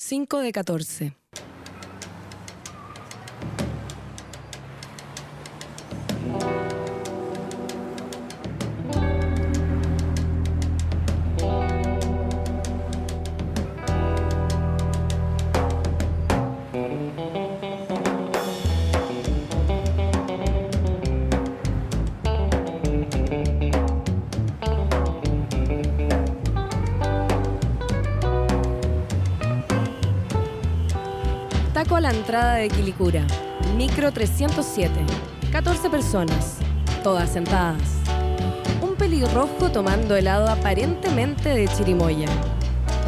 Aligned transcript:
5 0.00 0.38
de 0.42 0.52
14. 0.52 1.12
La 32.00 32.10
entrada 32.10 32.54
de 32.54 32.68
Quilicura. 32.68 33.26
Micro 33.76 34.12
307. 34.12 34.92
14 35.50 35.90
personas. 35.90 36.58
Todas 37.02 37.30
sentadas. 37.30 37.82
Un 38.80 38.94
pelirrojo 38.94 39.70
tomando 39.72 40.14
helado 40.14 40.48
aparentemente 40.48 41.48
de 41.48 41.66
chirimoya. 41.66 42.28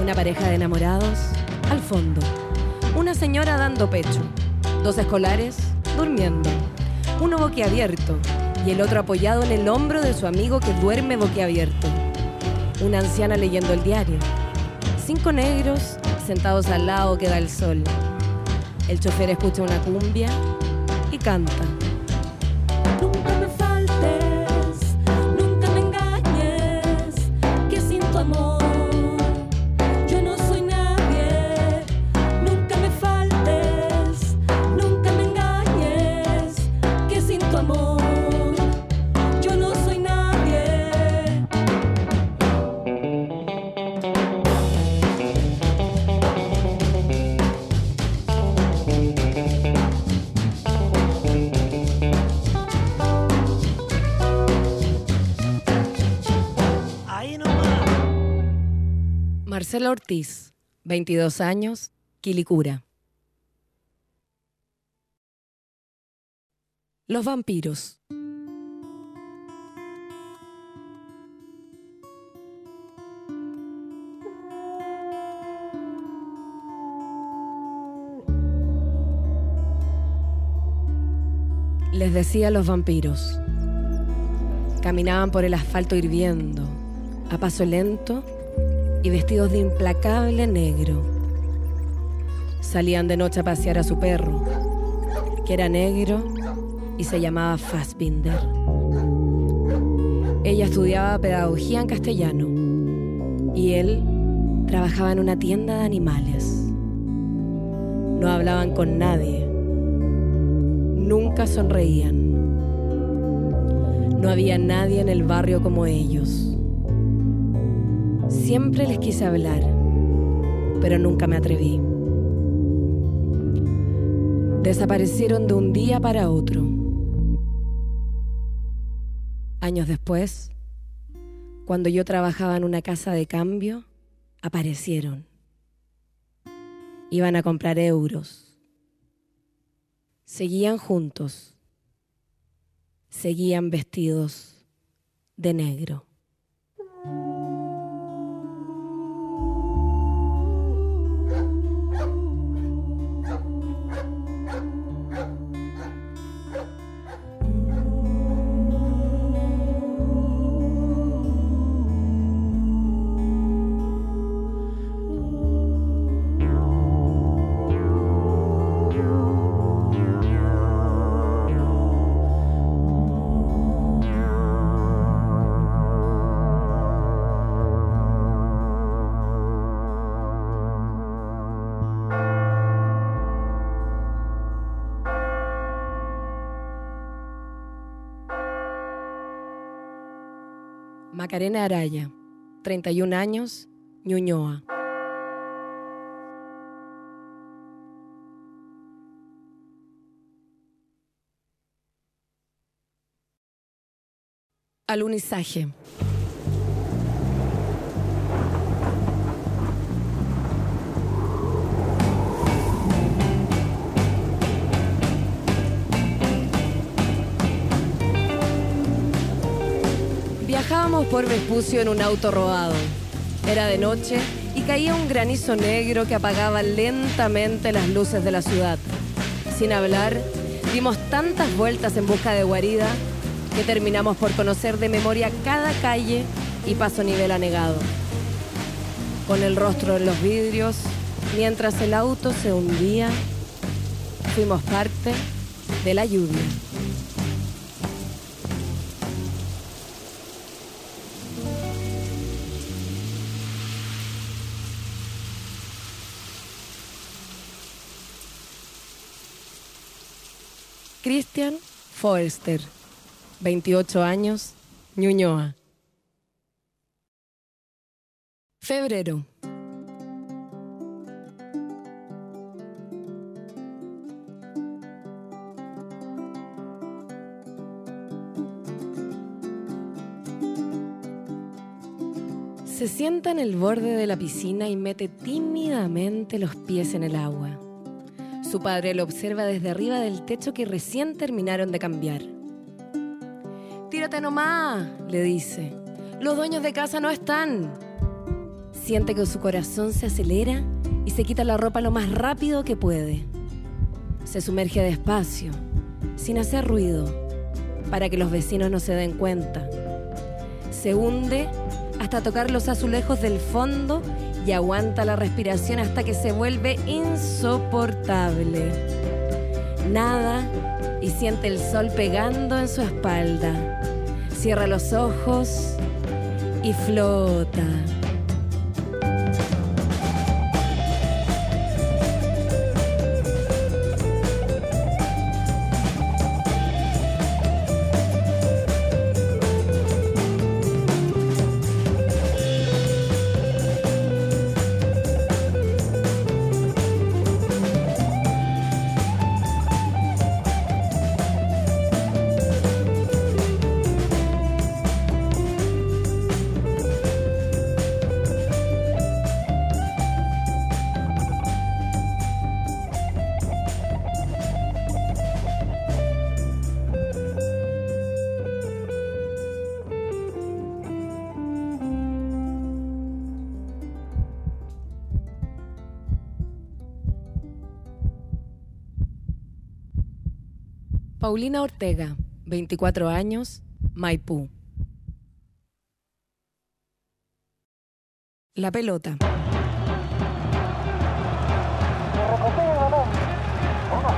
Una 0.03 0.15
pareja 0.15 0.49
de 0.49 0.57
enamorados 0.57 1.19
al 1.71 1.79
fondo. 1.79 2.21
Una 2.97 3.15
señora 3.15 3.57
dando 3.57 3.89
pecho. 3.89 4.23
Dos 4.83 4.99
escolares 4.99 5.57
durmiendo. 5.97 6.51
Uno 7.21 7.39
boquiabierto 7.39 8.19
y 8.67 8.73
el 8.73 8.81
otro 8.81 9.01
apoyado 9.01 9.45
en 9.45 9.53
el 9.53 9.69
hombro 9.69 10.01
de 10.01 10.15
su 10.15 10.27
amigo 10.27 10.59
que 10.59 10.73
duerme 10.81 11.17
boquiabierto. 11.17 11.87
Una 12.85 12.99
anciana 12.99 13.37
leyendo 13.37 13.73
el 13.73 13.85
diario. 13.85 14.19
Cinco 15.05 15.33
negros 15.33 15.97
sentados 16.27 16.67
al 16.67 16.87
lado 16.87 17.19
que 17.19 17.29
da 17.29 17.39
el 17.39 17.49
sol. 17.49 17.85
El 18.91 18.99
chofer 18.99 19.31
escucha 19.31 19.63
una 19.63 19.81
cumbia 19.83 20.29
y 21.13 21.19
canta. 21.19 21.70
Marcela 59.91 60.03
Ortiz, 60.03 60.55
22 60.85 61.41
años, 61.41 61.91
Quilicura. 62.21 62.85
Los 67.09 67.25
vampiros. 67.25 68.01
Les 81.93 82.15
decía 82.15 82.51
los 82.53 82.69
vampiros. 82.69 83.41
Caminaban 84.83 85.33
por 85.33 85.45
el 85.45 85.55
asfalto 85.55 85.97
hirviendo, 85.97 86.63
a 87.31 87.39
paso 87.39 87.65
lento 87.65 88.23
y 89.03 89.11
vestidos 89.11 89.53
de 89.53 89.61
implacable 89.61 90.47
negro. 90.47 91.03
Salían 92.61 93.09
de 93.09 93.17
noche 93.17 93.41
a 93.41 93.45
pasear 93.45 93.79
a 93.79 93.83
su 93.83 93.99
perro, 93.99 94.43
que 95.47 95.55
era 95.55 95.69
negro 95.69 96.23
y 96.99 97.05
se 97.05 97.21
llamaba 97.21 97.57
Fassbinder. 97.57 98.39
Ella 100.45 100.67
estudiaba 100.67 101.19
pedagogía 101.19 101.81
en 101.81 101.87
castellano 101.87 103.55
y 103.55 103.73
él 103.73 104.03
trabajaba 104.67 105.13
en 105.13 105.19
una 105.19 105.39
tienda 105.39 105.79
de 105.79 105.85
animales. 105.85 106.71
No 108.21 108.29
hablaban 108.29 108.75
con 108.75 108.99
nadie, 108.99 109.47
nunca 109.47 111.47
sonreían. 111.47 112.21
No 114.21 114.29
había 114.29 114.59
nadie 114.59 115.01
en 115.01 115.09
el 115.09 115.25
barrio 115.25 115.63
como 115.63 115.87
ellos. 115.87 116.50
Siempre 118.31 118.87
les 118.87 119.01
quise 119.01 119.25
hablar, 119.25 119.61
pero 120.81 120.99
nunca 120.99 121.27
me 121.27 121.37
atreví. 121.37 121.81
Desaparecieron 124.63 125.49
de 125.49 125.55
un 125.55 125.73
día 125.73 125.99
para 125.99 126.31
otro. 126.31 126.63
Años 129.61 129.89
después, 129.89 130.53
cuando 131.67 131.89
yo 131.89 132.05
trabajaba 132.05 132.57
en 132.57 132.63
una 132.63 132.83
casa 132.83 133.13
de 133.13 133.27
cambio, 133.27 133.85
aparecieron. 134.43 135.27
Iban 137.11 137.35
a 137.35 137.43
comprar 137.43 137.81
euros. 137.81 138.57
Seguían 140.25 140.79
juntos. 140.79 141.57
Seguían 143.09 143.71
vestidos 143.71 144.65
de 145.37 145.53
negro. 145.53 146.10
Macarena 191.21 191.67
Araya, 191.67 192.11
31 192.65 193.15
años, 193.15 193.69
Ñuñoa. 194.07 194.65
Alunizaje. 204.87 205.69
Viajábamos 220.51 221.07
por 221.07 221.29
Vespucio 221.29 221.81
en 221.81 221.89
un 221.89 222.03
auto 222.03 222.33
robado. 222.33 222.75
Era 223.49 223.67
de 223.67 223.79
noche 223.79 224.19
y 224.57 224.63
caía 224.63 224.97
un 224.97 225.07
granizo 225.07 225.55
negro 225.55 226.09
que 226.09 226.17
apagaba 226.17 226.65
lentamente 226.65 227.71
las 227.71 227.89
luces 227.91 228.25
de 228.25 228.33
la 228.33 228.43
ciudad. 228.43 228.77
Sin 229.57 229.73
hablar, 229.73 230.21
dimos 230.73 230.99
tantas 231.09 231.57
vueltas 231.57 231.97
en 231.97 232.05
busca 232.09 232.33
de 232.33 232.43
guarida 232.43 232.89
que 233.55 233.63
terminamos 233.63 234.17
por 234.17 234.33
conocer 234.33 234.79
de 234.79 234.89
memoria 234.89 235.31
cada 235.45 235.71
calle 235.83 236.25
y 236.67 236.75
paso 236.75 237.05
nivel 237.05 237.31
anegado. 237.31 237.77
Con 239.29 239.45
el 239.45 239.55
rostro 239.55 239.99
en 239.99 240.05
los 240.05 240.21
vidrios, 240.21 240.75
mientras 241.37 241.81
el 241.81 241.95
auto 241.95 242.33
se 242.33 242.53
hundía, 242.53 243.09
fuimos 244.35 244.61
parte 244.65 245.13
de 245.85 245.95
la 245.95 246.05
lluvia. 246.07 246.43
Christian 261.03 261.57
Forster, 261.57 262.61
28 263.41 264.03
años, 264.03 264.53
Ñuñoa. 264.97 265.55
Febrero. 268.59 269.25
Se 282.67 282.89
sienta 282.89 283.31
en 283.31 283.39
el 283.39 283.57
borde 283.57 283.97
de 283.97 284.07
la 284.07 284.19
piscina 284.19 284.69
y 284.69 284.77
mete 284.77 285.09
tímidamente 285.09 286.39
los 286.39 286.55
pies 286.57 286.93
en 286.93 287.05
el 287.05 287.17
agua. 287.17 287.70
Su 288.51 288.59
padre 288.59 288.95
lo 288.95 289.05
observa 289.05 289.45
desde 289.45 289.71
arriba 289.71 290.01
del 290.01 290.23
techo 290.23 290.53
que 290.53 290.65
recién 290.65 291.17
terminaron 291.17 291.71
de 291.71 291.79
cambiar. 291.79 292.23
Tírate 293.93 294.21
nomás, 294.21 294.89
le 295.09 295.23
dice. 295.23 295.73
Los 296.21 296.35
dueños 296.35 296.61
de 296.61 296.73
casa 296.73 296.99
no 296.99 297.11
están. 297.11 297.73
Siente 298.73 299.15
que 299.15 299.25
su 299.25 299.39
corazón 299.39 299.93
se 299.93 300.07
acelera 300.07 300.65
y 301.05 301.13
se 301.13 301.23
quita 301.23 301.45
la 301.45 301.59
ropa 301.59 301.81
lo 301.81 301.93
más 301.93 302.11
rápido 302.11 302.65
que 302.65 302.75
puede. 302.75 303.25
Se 304.25 304.41
sumerge 304.41 304.83
despacio, 304.83 305.53
sin 306.17 306.37
hacer 306.37 306.67
ruido, 306.67 307.05
para 307.89 308.09
que 308.09 308.17
los 308.17 308.33
vecinos 308.33 308.69
no 308.69 308.81
se 308.81 308.95
den 308.95 309.13
cuenta. 309.13 309.71
Se 310.73 310.97
hunde 310.97 311.47
hasta 312.01 312.21
tocar 312.21 312.51
los 312.51 312.69
azulejos 312.69 313.23
del 313.23 313.39
fondo 313.39 314.03
y 314.51 314.53
aguanta 314.53 315.05
la 315.05 315.15
respiración 315.15 315.79
hasta 315.79 316.03
que 316.03 316.13
se 316.13 316.33
vuelve 316.33 316.75
insoportable. 316.85 318.73
Nada 319.89 320.45
y 321.01 321.11
siente 321.11 321.47
el 321.47 321.61
sol 321.61 321.89
pegando 321.95 322.59
en 322.59 322.67
su 322.67 322.83
espalda. 322.83 323.81
Cierra 324.37 324.67
los 324.67 324.93
ojos 324.93 325.77
y 326.65 326.73
flota. 326.73 327.63
Paulina 381.21 381.61
Ortega, 381.61 382.17
24 382.47 383.11
años, 383.11 383.63
Maipú. 383.93 384.49
La 388.55 388.73
pelota. 388.73 389.19
el 389.21 389.27
balón. 392.79 393.09
Una 393.93 394.11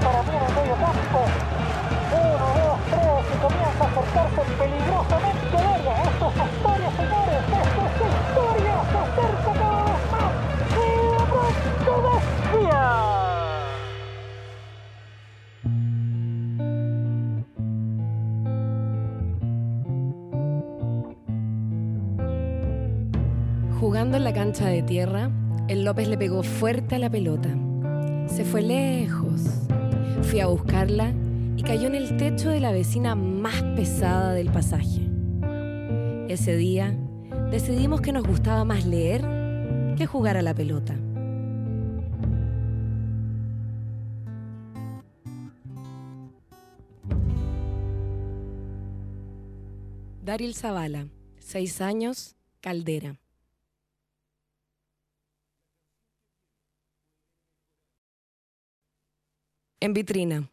para 0.00 0.11
En 24.14 24.24
la 24.24 24.34
cancha 24.34 24.68
de 24.68 24.82
tierra, 24.82 25.30
el 25.68 25.84
López 25.84 26.06
le 26.06 26.18
pegó 26.18 26.42
fuerte 26.42 26.96
a 26.96 26.98
la 26.98 27.08
pelota. 27.08 27.48
Se 28.28 28.44
fue 28.44 28.60
lejos. 28.60 29.40
Fui 30.24 30.38
a 30.40 30.48
buscarla 30.48 31.14
y 31.56 31.62
cayó 31.62 31.86
en 31.86 31.94
el 31.94 32.18
techo 32.18 32.50
de 32.50 32.60
la 32.60 32.72
vecina 32.72 33.14
más 33.14 33.62
pesada 33.74 34.34
del 34.34 34.50
pasaje. 34.50 35.08
Ese 36.28 36.54
día 36.56 36.94
decidimos 37.50 38.02
que 38.02 38.12
nos 38.12 38.24
gustaba 38.24 38.64
más 38.66 38.84
leer 38.84 39.22
que 39.96 40.04
jugar 40.04 40.36
a 40.36 40.42
la 40.42 40.52
pelota. 40.52 40.94
Daryl 50.22 50.54
Zavala, 50.54 51.08
6 51.40 51.80
años, 51.80 52.36
Caldera. 52.60 53.21
En 59.82 59.92
vitrina. 59.94 60.48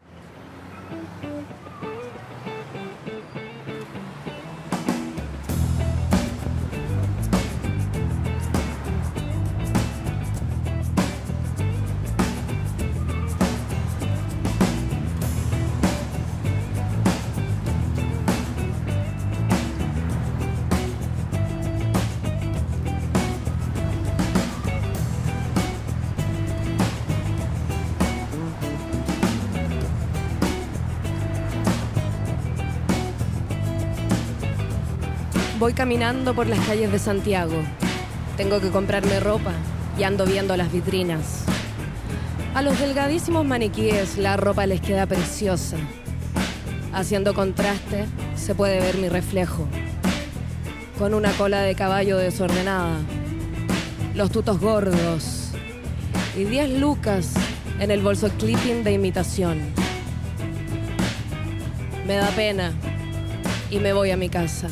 Voy 35.59 35.73
caminando 35.73 36.33
por 36.33 36.47
las 36.47 36.65
calles 36.65 36.89
de 36.89 36.99
Santiago. 36.99 37.61
Tengo 38.37 38.61
que 38.61 38.69
comprarme 38.69 39.19
ropa 39.19 39.51
y 39.97 40.03
ando 40.03 40.25
viendo 40.25 40.55
las 40.55 40.71
vitrinas. 40.71 41.43
A 42.55 42.61
los 42.61 42.79
delgadísimos 42.79 43.45
maniquíes 43.45 44.17
la 44.17 44.37
ropa 44.37 44.65
les 44.65 44.79
queda 44.79 45.05
preciosa. 45.05 45.75
Haciendo 46.93 47.33
contraste 47.33 48.05
se 48.37 48.55
puede 48.55 48.79
ver 48.79 48.99
mi 48.99 49.09
reflejo. 49.09 49.67
Con 50.97 51.13
una 51.13 51.33
cola 51.33 51.59
de 51.59 51.75
caballo 51.75 52.17
desordenada. 52.17 52.95
Los 54.15 54.31
tutos 54.31 54.61
gordos. 54.61 55.49
Y 56.37 56.45
10 56.45 56.79
lucas 56.79 57.33
en 57.81 57.91
el 57.91 58.01
bolso 58.01 58.29
clipping 58.39 58.85
de 58.85 58.93
imitación. 58.93 59.59
Me 62.07 62.15
da 62.15 62.29
pena 62.29 62.71
y 63.69 63.79
me 63.79 63.91
voy 63.91 64.11
a 64.11 64.15
mi 64.15 64.29
casa. 64.29 64.69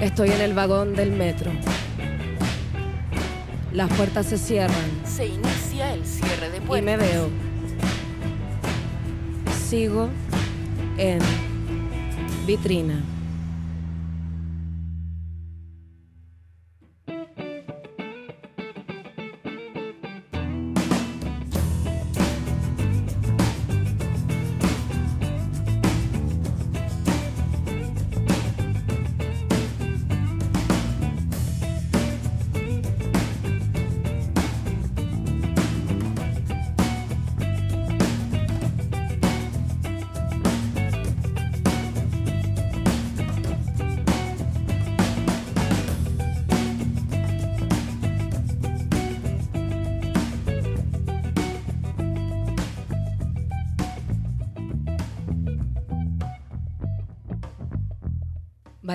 Estoy 0.00 0.28
en 0.30 0.42
el 0.42 0.52
vagón 0.52 0.94
del 0.94 1.10
metro. 1.10 1.50
Las 3.72 3.90
puertas 3.94 4.26
se 4.26 4.36
cierran 4.36 4.90
Se 5.06 5.26
inicia 5.26 5.94
el 5.94 6.04
cierre 6.04 6.50
de 6.50 6.58
y 6.58 6.60
puertas. 6.60 6.84
me 6.84 6.96
veo. 6.98 7.30
Sigo 9.68 10.10
en 10.98 11.18
vitrina. 12.46 13.02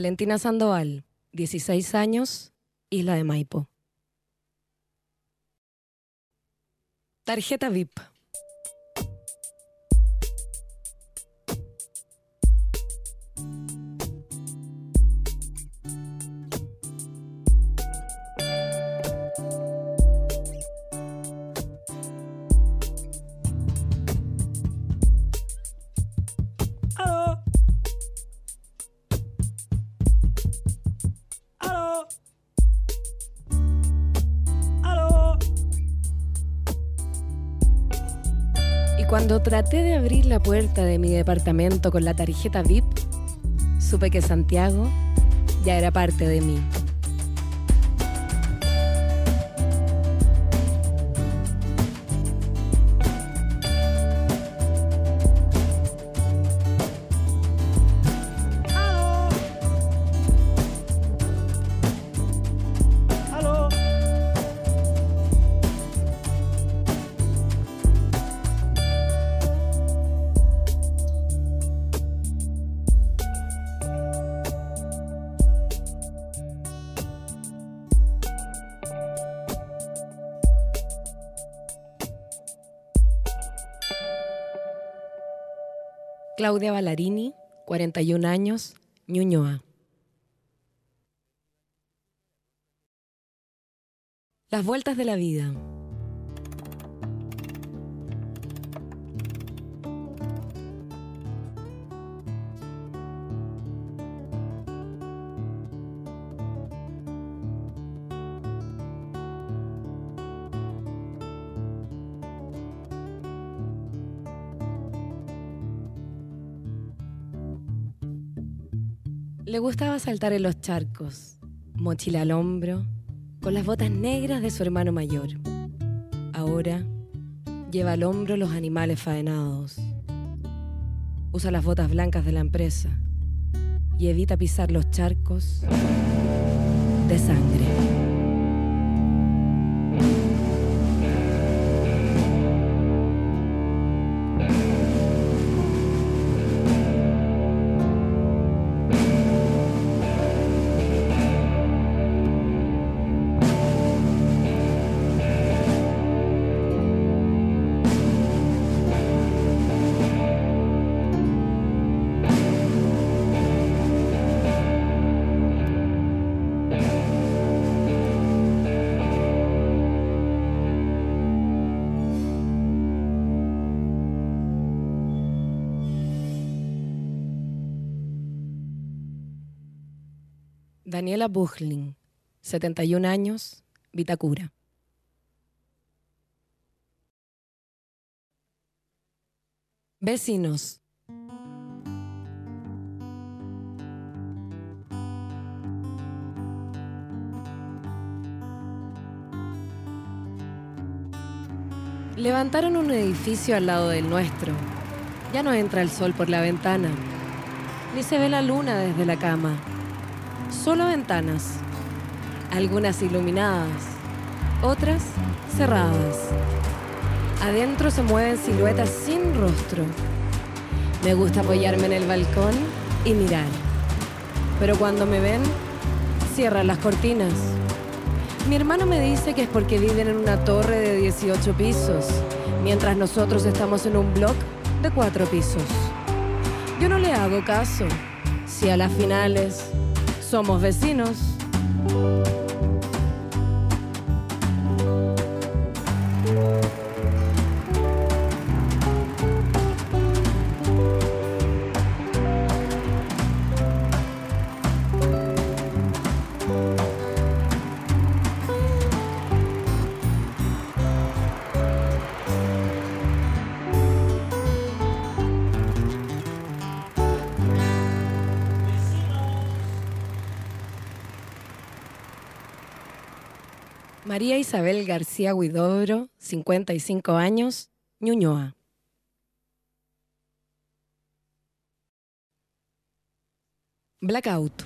Valentina 0.02 0.40
Sandoval, 0.40 1.06
16 1.32 1.94
años, 1.94 2.54
Isla 2.90 3.14
de 3.14 3.24
Maipo. 3.24 3.70
Tarjeta 7.24 7.70
VIP. 7.70 7.92
Cuando 39.32 39.50
traté 39.50 39.82
de 39.82 39.96
abrir 39.96 40.26
la 40.26 40.42
puerta 40.42 40.84
de 40.84 41.00
mi 41.00 41.10
departamento 41.10 41.90
con 41.90 42.04
la 42.04 42.14
tarjeta 42.14 42.64
VIP, 42.64 42.84
supe 43.80 44.12
que 44.12 44.22
Santiago 44.22 44.90
ya 45.64 45.78
era 45.78 45.90
parte 45.90 46.28
de 46.28 46.42
mí. 46.42 46.60
Claudia 86.42 86.72
Ballarini, 86.72 87.36
41 87.68 88.28
años, 88.28 88.74
Ñuñoa. 89.06 89.62
Las 94.50 94.66
vueltas 94.66 94.98
de 94.98 95.06
la 95.06 95.18
vida. 95.18 95.54
Gustaba 119.62 120.00
saltar 120.00 120.34
en 120.34 120.42
los 120.42 120.60
charcos, 120.60 121.38
mochila 121.76 122.24
al 122.24 122.32
hombro, 122.32 122.84
con 123.42 123.54
las 123.54 123.64
botas 123.64 123.92
negras 123.92 124.42
de 124.42 124.50
su 124.50 124.64
hermano 124.64 124.92
mayor. 124.92 125.30
Ahora 126.34 126.84
lleva 127.72 127.92
al 127.92 128.02
hombro 128.04 128.38
los 128.38 128.52
animales 128.52 129.00
faenados. 129.00 129.80
Usa 131.32 131.52
las 131.52 131.64
botas 131.64 131.92
blancas 131.92 132.26
de 132.26 132.32
la 132.32 132.40
empresa 132.40 132.90
y 134.00 134.08
evita 134.08 134.36
pisar 134.36 134.72
los 134.72 134.90
charcos 134.90 135.62
de 137.08 137.20
sangre. 137.20 138.01
Daniela 181.02 181.28
Buchling, 181.28 181.96
71 182.42 183.08
años, 183.08 183.64
Vitacura. 183.92 184.54
Vecinos. 190.00 190.80
Levantaron 202.16 202.78
un 202.78 202.92
edificio 202.92 203.56
al 203.56 203.66
lado 203.66 203.90
del 203.90 204.08
nuestro. 204.08 204.54
Ya 205.34 205.42
no 205.42 205.52
entra 205.52 205.82
el 205.82 205.90
sol 205.90 206.14
por 206.14 206.30
la 206.30 206.42
ventana, 206.42 206.92
ni 207.96 208.04
se 208.04 208.20
ve 208.20 208.30
la 208.30 208.44
luna 208.44 208.78
desde 208.78 209.08
la 209.08 209.18
cama. 209.18 209.71
Solo 210.52 210.86
ventanas, 210.86 211.54
algunas 212.52 213.02
iluminadas, 213.02 213.72
otras 214.62 215.02
cerradas. 215.56 216.30
Adentro 217.42 217.90
se 217.90 218.04
mueven 218.04 218.38
siluetas 218.38 218.90
sin 218.90 219.34
rostro. 219.40 219.86
Me 221.04 221.16
gusta 221.16 221.40
apoyarme 221.40 221.88
en 221.88 221.94
el 221.94 222.06
balcón 222.06 222.54
y 223.06 223.14
mirar. 223.14 223.48
Pero 224.60 224.76
cuando 224.76 225.08
me 225.08 225.20
ven, 225.20 225.42
cierran 226.36 226.68
las 226.68 226.78
cortinas. 226.78 227.34
Mi 228.48 228.56
hermano 228.56 228.86
me 228.86 229.00
dice 229.00 229.34
que 229.34 229.44
es 229.44 229.50
porque 229.50 229.80
viven 229.80 230.10
en 230.10 230.18
una 230.18 230.44
torre 230.44 230.80
de 230.80 230.98
18 230.98 231.54
pisos, 231.54 232.08
mientras 232.62 232.98
nosotros 232.98 233.46
estamos 233.46 233.86
en 233.86 233.96
un 233.98 234.14
block 234.14 234.36
de 234.84 234.92
4 234.92 235.26
pisos. 235.26 235.64
Yo 236.80 236.90
no 236.90 237.00
le 237.00 237.14
hago 237.14 237.44
caso. 237.46 237.86
Si 238.46 238.70
a 238.70 238.78
las 238.78 238.92
finales 238.92 239.72
somos 240.32 240.62
vecinos. 240.62 241.18
María 274.04 274.40
Isabel 274.40 274.84
García 274.86 275.36
Huidobro, 275.36 276.10
55 276.18 277.12
años, 277.14 277.70
Ñuñoa. 278.00 278.56
Blackout. 284.02 284.64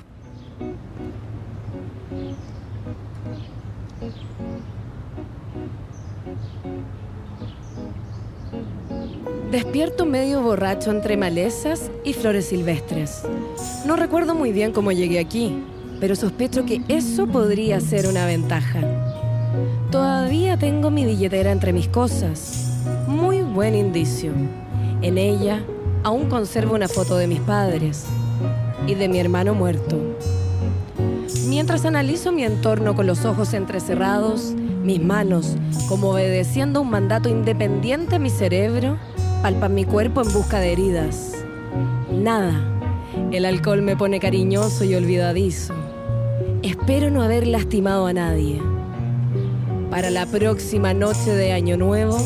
Despierto 9.52 10.06
medio 10.06 10.42
borracho 10.42 10.92
entre 10.92 11.18
malezas 11.18 11.92
y 12.06 12.14
flores 12.14 12.46
silvestres. 12.46 13.24
No 13.86 13.98
recuerdo 13.98 14.34
muy 14.34 14.54
bien 14.54 14.72
cómo 14.72 14.94
llegué 14.94 15.20
aquí, 15.20 15.62
pero 16.00 16.16
sospecho 16.16 16.66
que 16.66 16.82
eso 16.88 17.28
podría 17.28 17.82
ser 17.82 18.08
una 18.08 18.26
ventaja. 18.26 19.15
Todavía 19.96 20.58
tengo 20.58 20.92
mi 20.92 21.06
billetera 21.06 21.54
entre 21.54 21.72
mis 21.72 21.88
cosas. 21.88 22.84
Muy 23.08 23.44
buen 23.44 23.74
indicio. 23.76 24.34
En 25.02 25.18
ella 25.18 25.64
aún 26.04 26.28
conservo 26.28 26.76
una 26.76 26.90
foto 26.90 27.16
de 27.16 27.28
mis 27.28 27.40
padres 27.40 28.04
y 28.88 28.96
de 28.96 29.08
mi 29.08 29.20
hermano 29.20 29.54
muerto. 29.54 29.98
Mientras 31.48 31.86
analizo 31.86 32.34
mi 32.34 32.44
entorno 32.44 32.94
con 32.94 33.08
los 33.08 33.24
ojos 33.24 33.54
entrecerrados, 33.54 34.52
mis 34.84 35.02
manos, 35.02 35.56
como 35.88 36.10
obedeciendo 36.10 36.82
un 36.82 36.90
mandato 36.90 37.30
independiente 37.30 38.18
a 38.18 38.20
mi 38.20 38.30
cerebro, 38.30 38.98
palpan 39.42 39.74
mi 39.74 39.86
cuerpo 39.86 40.22
en 40.24 40.34
busca 40.34 40.60
de 40.60 40.74
heridas. 40.74 41.32
Nada. 42.12 42.52
El 43.32 43.46
alcohol 43.46 43.82
me 43.82 43.96
pone 43.96 44.20
cariñoso 44.20 44.84
y 44.84 44.94
olvidadizo. 44.94 45.74
Espero 46.64 47.10
no 47.12 47.22
haber 47.22 47.48
lastimado 47.48 48.08
a 48.08 48.12
nadie. 48.12 48.75
Para 49.96 50.10
la 50.10 50.26
próxima 50.26 50.94
noche 50.94 51.32
de 51.32 51.54
Año 51.54 51.78
Nuevo, 51.78 52.18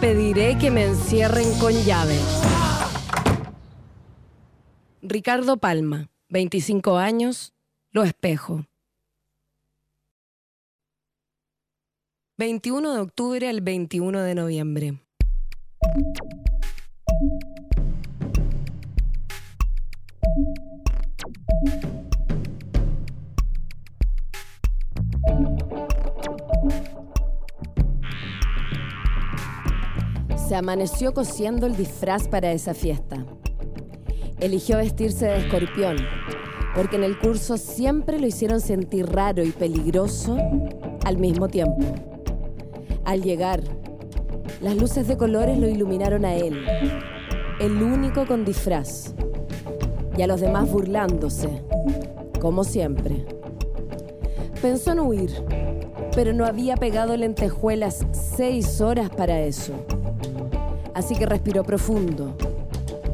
pediré 0.00 0.56
que 0.58 0.70
me 0.70 0.84
encierren 0.84 1.58
con 1.58 1.72
llave. 1.72 2.16
Ricardo 5.02 5.56
Palma, 5.56 6.08
25 6.28 6.98
años, 6.98 7.52
Lo 7.90 8.04
Espejo. 8.04 8.64
21 12.38 12.94
de 12.94 13.00
octubre 13.00 13.48
al 13.48 13.60
21 13.60 14.20
de 14.22 14.34
noviembre. 14.36 15.00
Se 30.50 30.56
amaneció 30.56 31.14
cosiendo 31.14 31.64
el 31.68 31.76
disfraz 31.76 32.26
para 32.26 32.50
esa 32.50 32.74
fiesta. 32.74 33.24
Eligió 34.40 34.78
vestirse 34.78 35.26
de 35.26 35.38
escorpión, 35.46 35.98
porque 36.74 36.96
en 36.96 37.04
el 37.04 37.16
curso 37.20 37.56
siempre 37.56 38.18
lo 38.18 38.26
hicieron 38.26 38.60
sentir 38.60 39.06
raro 39.06 39.44
y 39.44 39.52
peligroso 39.52 40.36
al 41.04 41.18
mismo 41.18 41.46
tiempo. 41.46 41.78
Al 43.04 43.22
llegar, 43.22 43.60
las 44.60 44.74
luces 44.74 45.06
de 45.06 45.16
colores 45.16 45.56
lo 45.56 45.68
iluminaron 45.68 46.24
a 46.24 46.34
él, 46.34 46.66
el 47.60 47.80
único 47.80 48.26
con 48.26 48.44
disfraz, 48.44 49.14
y 50.18 50.22
a 50.22 50.26
los 50.26 50.40
demás 50.40 50.68
burlándose, 50.68 51.62
como 52.40 52.64
siempre. 52.64 53.24
Pensó 54.60 54.90
en 54.90 54.98
huir, 54.98 55.30
pero 56.12 56.32
no 56.32 56.44
había 56.44 56.74
pegado 56.74 57.16
lentejuelas 57.16 58.04
seis 58.10 58.80
horas 58.80 59.10
para 59.10 59.42
eso. 59.42 59.74
Así 60.94 61.14
que 61.14 61.26
respiró 61.26 61.62
profundo, 61.62 62.34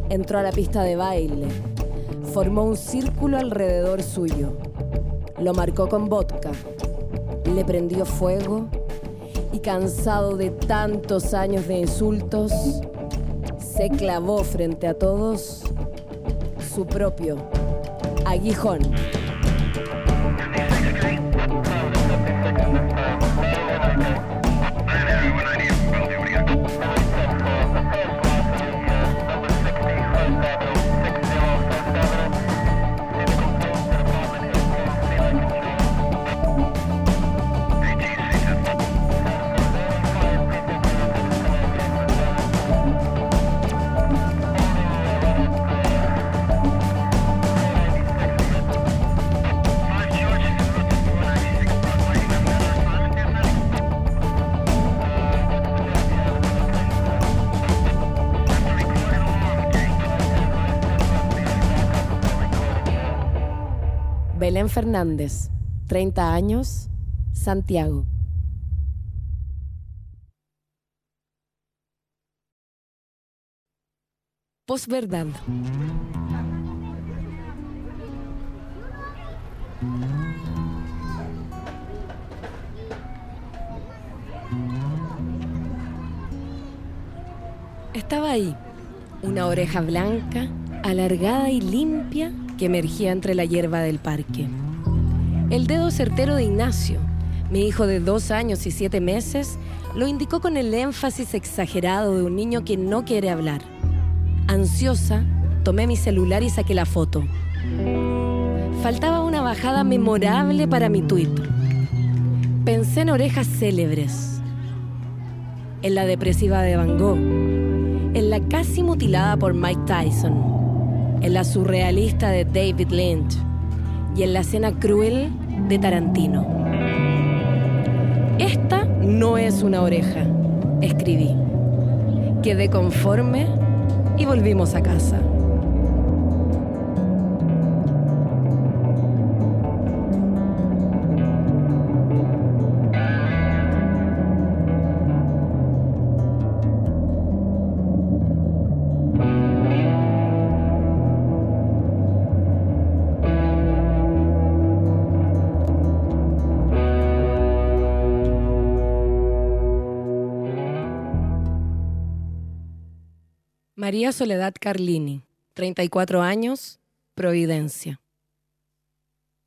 entró 0.08 0.38
a 0.38 0.42
la 0.42 0.52
pista 0.52 0.82
de 0.82 0.96
baile, 0.96 1.46
formó 2.32 2.64
un 2.64 2.76
círculo 2.76 3.38
alrededor 3.38 4.02
suyo, 4.02 4.52
lo 5.38 5.52
marcó 5.54 5.88
con 5.88 6.08
vodka, 6.08 6.52
le 7.54 7.64
prendió 7.64 8.04
fuego. 8.04 8.68
Y 9.52 9.60
cansado 9.60 10.36
de 10.36 10.50
tantos 10.50 11.32
años 11.32 11.66
de 11.66 11.78
insultos, 11.78 12.52
se 13.58 13.88
clavó 13.88 14.44
frente 14.44 14.86
a 14.86 14.94
todos 14.94 15.62
su 16.74 16.84
propio 16.84 17.38
aguijón. 18.26 18.80
Belén 64.38 64.68
Fernández, 64.68 65.48
30 65.86 66.34
años, 66.34 66.90
Santiago. 67.32 68.04
Posverdad. 74.66 75.28
Estaba 87.94 88.32
ahí, 88.32 88.54
una 89.22 89.46
oreja 89.46 89.80
blanca, 89.80 90.46
alargada 90.82 91.48
y 91.50 91.62
limpia 91.62 92.32
que 92.56 92.66
emergía 92.66 93.12
entre 93.12 93.34
la 93.34 93.44
hierba 93.44 93.80
del 93.80 93.98
parque. 93.98 94.48
El 95.50 95.66
dedo 95.66 95.90
certero 95.90 96.34
de 96.34 96.44
Ignacio, 96.44 96.98
mi 97.50 97.66
hijo 97.66 97.86
de 97.86 98.00
dos 98.00 98.30
años 98.30 98.66
y 98.66 98.70
siete 98.70 99.00
meses, 99.00 99.58
lo 99.94 100.06
indicó 100.06 100.40
con 100.40 100.56
el 100.56 100.74
énfasis 100.74 101.34
exagerado 101.34 102.16
de 102.16 102.24
un 102.24 102.34
niño 102.36 102.64
que 102.64 102.76
no 102.76 103.04
quiere 103.04 103.30
hablar. 103.30 103.62
Ansiosa, 104.48 105.24
tomé 105.62 105.86
mi 105.86 105.96
celular 105.96 106.42
y 106.42 106.50
saqué 106.50 106.74
la 106.74 106.84
foto. 106.84 107.24
Faltaba 108.82 109.24
una 109.24 109.40
bajada 109.40 109.84
memorable 109.84 110.68
para 110.68 110.88
mi 110.88 111.02
tuit. 111.02 111.30
Pensé 112.64 113.02
en 113.02 113.10
orejas 113.10 113.46
célebres, 113.46 114.40
en 115.82 115.94
la 115.94 116.04
depresiva 116.04 116.62
de 116.62 116.76
Van 116.76 116.98
Gogh, 116.98 117.18
en 118.14 118.30
la 118.30 118.40
casi 118.40 118.82
mutilada 118.82 119.36
por 119.36 119.54
Mike 119.54 119.82
Tyson, 119.86 120.34
en 121.26 121.34
la 121.34 121.42
surrealista 121.42 122.30
de 122.30 122.44
David 122.44 122.90
Lynch 122.90 123.36
y 124.14 124.22
en 124.22 124.32
la 124.32 124.40
escena 124.40 124.70
cruel 124.78 125.28
de 125.68 125.76
Tarantino. 125.76 126.46
Esta 128.38 128.84
no 128.84 129.36
es 129.36 129.64
una 129.64 129.82
oreja, 129.82 130.24
escribí. 130.82 131.34
Quedé 132.44 132.70
conforme 132.70 133.48
y 134.16 134.24
volvimos 134.24 134.76
a 134.76 134.82
casa. 134.84 135.20
María 163.86 164.10
Soledad 164.10 164.52
Carlini, 164.60 165.22
34 165.54 166.20
años, 166.20 166.80
Providencia. 167.14 168.00